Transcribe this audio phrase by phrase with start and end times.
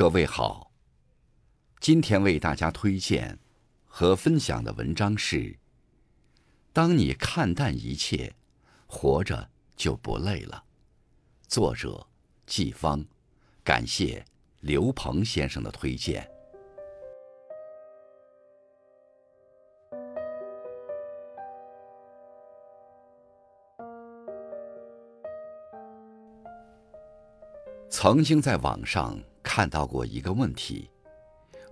[0.00, 0.72] 各位好，
[1.78, 3.38] 今天为大家推荐
[3.84, 5.58] 和分享的文章是：
[6.72, 8.34] 当你看淡一切，
[8.86, 10.64] 活着就不累了。
[11.46, 12.06] 作者
[12.46, 13.04] 季芳，
[13.62, 14.24] 感谢
[14.60, 16.26] 刘鹏先生的推荐。
[28.02, 30.88] 曾经在网上看到过一个问题：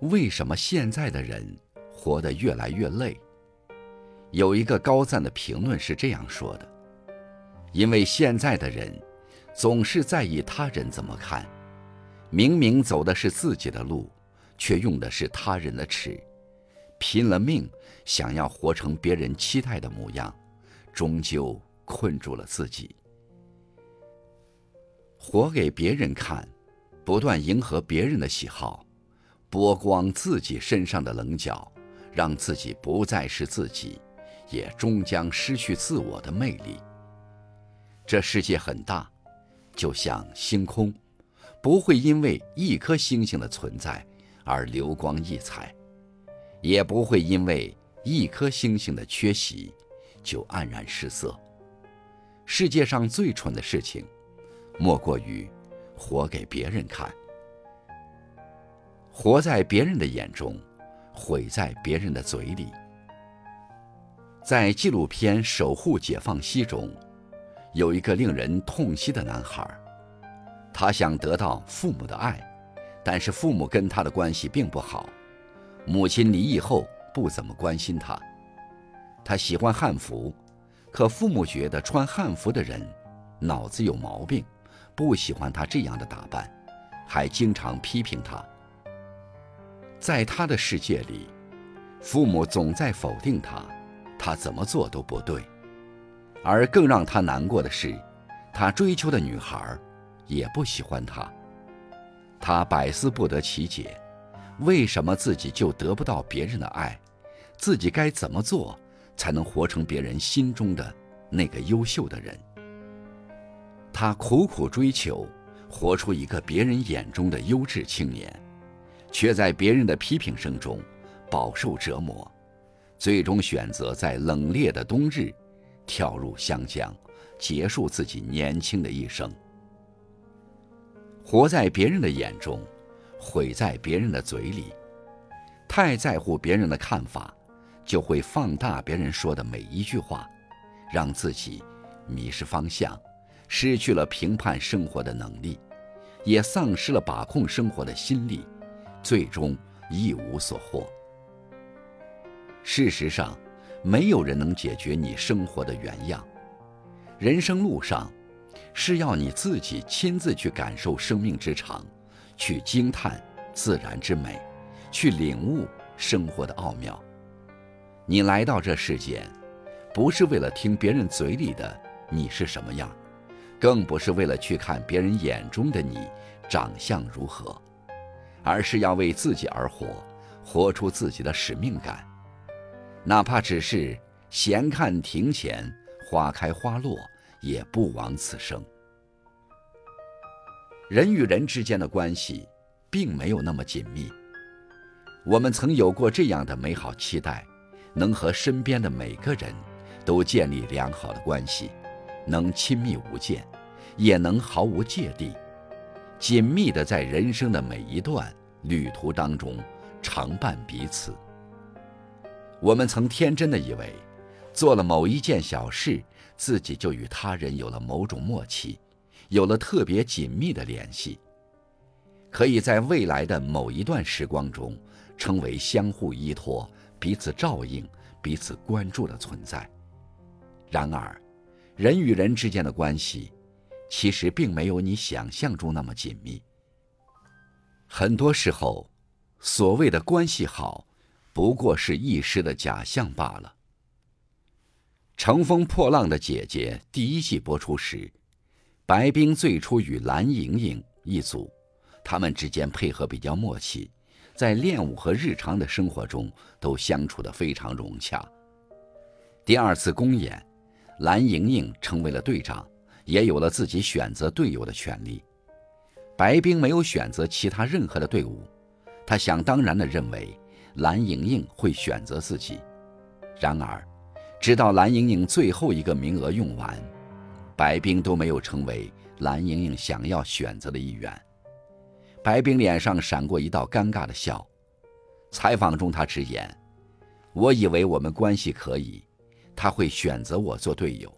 [0.01, 1.43] 为什么现在的人
[1.91, 3.19] 活得越来越累？
[4.29, 6.71] 有一个高赞的评论是这样说的：
[7.73, 8.93] 因为现在的人
[9.55, 11.43] 总是在意他人怎么看，
[12.29, 14.07] 明明走的是自己的路，
[14.55, 16.23] 却用的是他人的尺，
[16.99, 17.67] 拼了命
[18.05, 20.31] 想要活成别人期待的模样，
[20.93, 22.95] 终究困住了自己。
[25.21, 26.47] 活给别人看，
[27.03, 28.85] 不断迎合别人的喜好，
[29.51, 31.69] 剥光自己身上的棱角，
[32.13, 33.99] 让自己不再是自己，
[34.49, 36.77] 也终将失去自我的魅力。
[38.07, 39.11] 这世界很大，
[39.75, 40.91] 就像星空，
[41.61, 44.03] 不会因为一颗星星的存在
[44.45, 45.75] 而流光溢彩，
[46.61, 49.75] 也不会因为一颗星星的缺席
[50.23, 51.37] 就黯然失色。
[52.45, 54.05] 世界上最蠢的事情。
[54.81, 55.47] 莫过于
[55.97, 57.13] 活给别人看，
[59.11, 60.57] 活在别人的眼中，
[61.13, 62.71] 毁在别人的嘴里。
[64.41, 66.89] 在纪录片《守护解放西》中，
[67.73, 69.69] 有一个令人痛惜的男孩，
[70.73, 72.39] 他想得到父母的爱，
[73.03, 75.09] 但是父母跟他的关系并不好，
[75.85, 78.17] 母亲离异后不怎么关心他。
[79.25, 80.33] 他喜欢汉服，
[80.89, 82.81] 可父母觉得穿汉服的人
[83.39, 84.43] 脑子有毛病。
[84.99, 86.51] 不喜欢他这样的打扮，
[87.07, 88.43] 还经常批评他。
[89.97, 91.29] 在他的世界里，
[92.01, 93.63] 父母总在否定他，
[94.17, 95.41] 他怎么做都不对。
[96.43, 97.97] 而更让他难过的是，
[98.51, 99.79] 他追求的女孩
[100.27, 101.31] 也不喜欢他。
[102.37, 103.97] 他百思不得其解，
[104.59, 106.99] 为什么自己就得不到别人的爱？
[107.57, 108.77] 自己该怎么做
[109.15, 110.93] 才能活成别人心中的
[111.29, 112.37] 那个优秀的人？
[114.01, 115.27] 他苦苦追求，
[115.69, 118.33] 活出一个别人眼中的优质青年，
[119.11, 120.79] 却在别人的批评声中
[121.29, 122.25] 饱受折磨，
[122.97, 125.33] 最终选择在冷冽的冬日
[125.85, 126.95] 跳入湘江，
[127.37, 129.29] 结束自己年轻的一生。
[131.25, 132.63] 活在别人的眼中，
[133.19, 134.71] 毁在别人的嘴里。
[135.67, 137.35] 太在乎别人的看法，
[137.83, 140.25] 就会放大别人说的每一句话，
[140.89, 141.61] 让自己
[142.07, 142.97] 迷失方向。
[143.51, 145.59] 失去了评判生活的能力，
[146.23, 148.45] 也丧失了把控生活的心力，
[149.01, 149.57] 最终
[149.89, 150.87] 一无所获。
[152.63, 153.35] 事实上，
[153.83, 156.23] 没有人能解决你生活的原样。
[157.17, 158.09] 人生路上，
[158.73, 161.83] 是要你自己亲自去感受生命之长，
[162.37, 163.19] 去惊叹
[163.51, 164.39] 自然之美，
[164.91, 165.65] 去领悟
[165.97, 167.01] 生活的奥妙。
[168.05, 169.27] 你来到这世间，
[169.91, 171.75] 不是为了听别人嘴里的
[172.09, 172.95] 你是什么样。
[173.59, 176.07] 更不是为了去看别人眼中的你
[176.47, 177.59] 长相如何，
[178.43, 179.87] 而是要为自己而活，
[180.45, 182.07] 活出自己的使命感。
[183.03, 183.97] 哪怕只是
[184.29, 185.69] 闲看庭前
[186.09, 186.97] 花开花落，
[187.41, 188.63] 也不枉此生。
[190.89, 192.47] 人与人之间的关系，
[192.89, 194.11] 并没有那么紧密。
[195.25, 197.45] 我们曾有过这样的美好期待，
[197.93, 199.53] 能和身边的每个人
[200.03, 201.69] 都建立良好的关系。
[202.25, 203.45] 能亲密无间，
[203.97, 205.33] 也能毫无芥蒂，
[206.19, 209.57] 紧密的在人生的每一段旅途当中
[210.01, 211.13] 常伴彼此。
[212.61, 213.93] 我们曾天真的以为，
[214.53, 216.03] 做了某一件小事，
[216.35, 218.79] 自己就与他人有了某种默契，
[219.29, 221.19] 有了特别紧密的联系，
[222.29, 224.77] 可以在未来的某一段时光中，
[225.17, 227.87] 成为相互依托、彼此照应、
[228.21, 229.69] 彼此关注的存在。
[230.69, 231.19] 然而，
[231.79, 233.31] 人与人之间的关系，
[233.89, 236.43] 其实并没有你想象中那么紧密。
[237.87, 238.91] 很多时候，
[239.39, 240.85] 所谓的关系好，
[241.31, 243.55] 不过是一时的假象罢了。
[245.15, 248.11] 《乘风破浪的姐姐》第一季播出时，
[248.85, 251.49] 白冰最初与蓝盈莹一组，
[252.03, 253.89] 他们之间配合比较默契，
[254.35, 256.29] 在练舞和日常的生活中
[256.59, 258.21] 都相处得非常融洽。
[259.45, 260.45] 第二次公演。
[260.99, 262.67] 蓝盈莹成为了队长，
[263.05, 265.23] 也有了自己选择队友的权利。
[266.17, 268.43] 白冰没有选择其他任何的队伍，
[269.07, 270.37] 他想当然的认为
[270.75, 272.59] 蓝莹莹会选择自己。
[273.39, 273.81] 然而，
[274.41, 276.77] 直到蓝莹莹最后一个名额用完，
[277.55, 281.17] 白冰都没有成为蓝莹莹想要选择的一员。
[282.21, 284.45] 白冰脸上闪过一道尴尬的笑。
[285.31, 286.53] 采访中，他直言
[287.31, 289.01] ：“我以为我们关系可以，
[289.61, 291.13] 他会选择我做队友。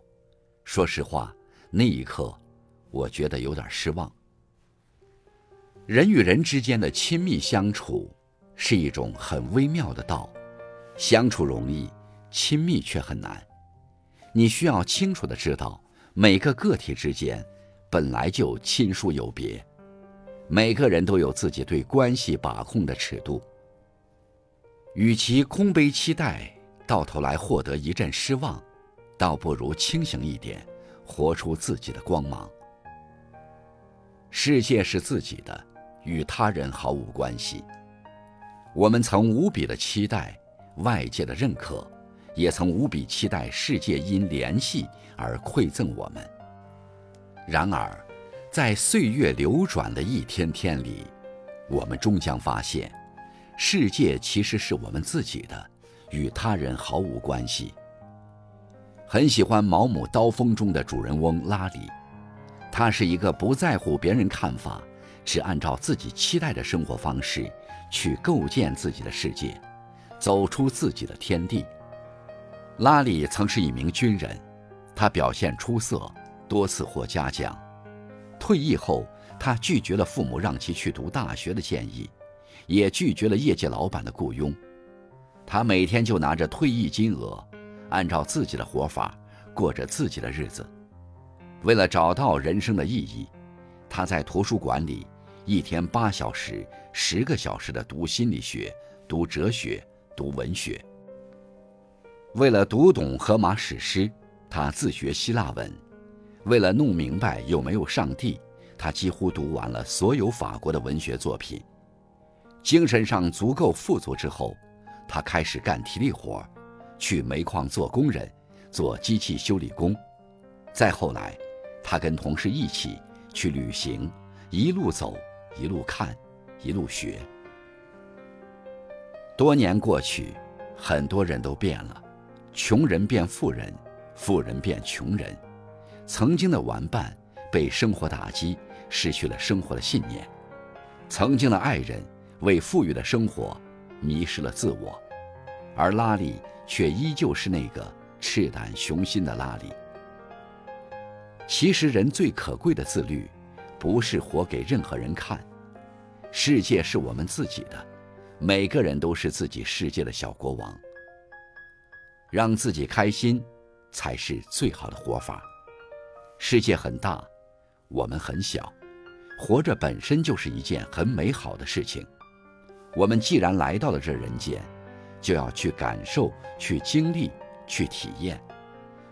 [0.64, 1.32] 说实话，
[1.70, 2.36] 那一刻，
[2.90, 4.12] 我觉得有点失望。
[5.86, 8.10] 人与人之间的亲密相处，
[8.56, 10.28] 是一种很微妙的道，
[10.98, 11.88] 相处容易，
[12.32, 13.46] 亲密却很难。
[14.34, 15.80] 你需要清楚的知道，
[16.16, 17.46] 每个个体之间
[17.92, 19.64] 本来就亲疏有别，
[20.48, 23.40] 每个人都有自己对关系把控的尺度。”
[24.96, 26.52] 与其空杯期待，
[26.92, 28.62] 到头来获得一阵失望，
[29.18, 30.62] 倒不如清醒一点，
[31.06, 32.50] 活出自己的光芒。
[34.30, 35.66] 世界是自己的，
[36.04, 37.64] 与他人毫无关系。
[38.76, 40.38] 我们曾无比的期待
[40.80, 41.90] 外界的认可，
[42.36, 44.86] 也曾无比期待世界因联系
[45.16, 46.30] 而馈赠我们。
[47.48, 48.06] 然而，
[48.52, 51.08] 在岁月流转的一天天里，
[51.70, 52.92] 我们终将发现。
[53.56, 55.71] 世界其实是我们自己的，
[56.12, 57.74] 与他人毫无关系。
[59.08, 61.80] 很喜欢《毛姆刀锋》中的主人翁拉里，
[62.72, 64.81] 他是一个不在乎别人看法，
[65.25, 67.52] 只按照自己期待的生活方式
[67.90, 69.60] 去构建自己的世界，
[70.19, 71.66] 走出自己的天地。
[72.78, 74.40] 拉里曾是一名军人，
[74.96, 76.10] 他表现出色，
[76.48, 77.58] 多次获嘉奖。
[78.40, 79.06] 退役后，
[79.40, 82.10] 他拒绝了父母让其去读大学的建议。
[82.68, 84.54] 也拒绝了业界老板的雇佣，
[85.46, 87.44] 他每天就拿着退役金额，
[87.90, 89.18] 按照自己的活法
[89.54, 90.66] 过着自己的日子。
[91.64, 93.28] 为了找到人生的意义，
[93.90, 95.06] 他在图书馆里
[95.46, 98.74] 一天八小时、十个小时的读心理学、
[99.08, 99.86] 读哲学、
[100.16, 100.84] 读文学。
[102.36, 104.10] 为了读懂荷马史诗，
[104.50, 105.70] 他自学希腊文；
[106.46, 108.40] 为了弄明白有没有上帝，
[108.78, 111.62] 他几乎读完了所有法国的文学作品。
[112.64, 114.56] 精神上足够富足之后，
[115.13, 116.42] 他开始干体力活，
[116.98, 118.31] 去煤矿做工人，
[118.72, 119.94] 做机器修理工。
[120.72, 121.38] 再后来，
[121.84, 122.98] 他跟同事一起
[123.34, 124.10] 去旅行，
[124.50, 125.18] 一路走，
[125.58, 126.16] 一路看，
[126.63, 127.19] 一路学。
[129.38, 130.34] 多年过去，
[130.78, 132.04] 很多人都变了，
[132.54, 133.74] 穷人变富人，
[134.16, 135.38] 富人变穷人。
[136.06, 137.13] 曾经的玩伴
[137.52, 140.25] 被生活打击，失去了生活的信念。
[141.10, 142.02] 曾经的爱人。
[142.42, 143.56] 为富裕的生活
[144.01, 145.01] 迷失了自我，
[145.75, 147.89] 而拉里却依旧是那个
[148.19, 149.71] 赤胆雄心的拉里。
[151.48, 153.30] 其实，人最可贵的自律，
[153.80, 155.39] 不是活给任何人看。
[156.31, 157.86] 世界是我们自己的，
[158.39, 160.74] 每个人都是自己世界的小国王。
[162.30, 163.44] 让自己开心，
[163.92, 165.44] 才是最好的活法。
[166.38, 167.21] 世界很大，
[167.89, 168.71] 我们很小，
[169.38, 172.07] 活着本身就是一件很美好的事情。
[172.96, 174.62] 我们既然来到了这人间，
[175.22, 177.32] 就要去感受、去经历、
[177.66, 178.42] 去体验，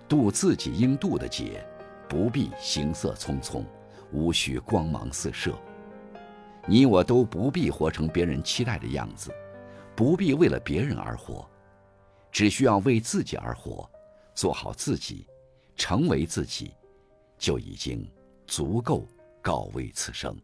[0.08, 1.66] 渡自己应渡的劫，
[2.08, 3.64] 不必行色匆匆，
[4.12, 5.54] 无需光芒四射。
[6.66, 9.32] 你我都不必活成别人期待的样子，
[9.96, 11.50] 不必为了别人而活，
[12.32, 13.90] 只需要为自己而活，
[14.36, 15.26] 做好自己，
[15.76, 16.74] 成为自己，
[17.38, 18.06] 就已经
[18.46, 19.08] 足够
[19.42, 20.36] 告慰此生。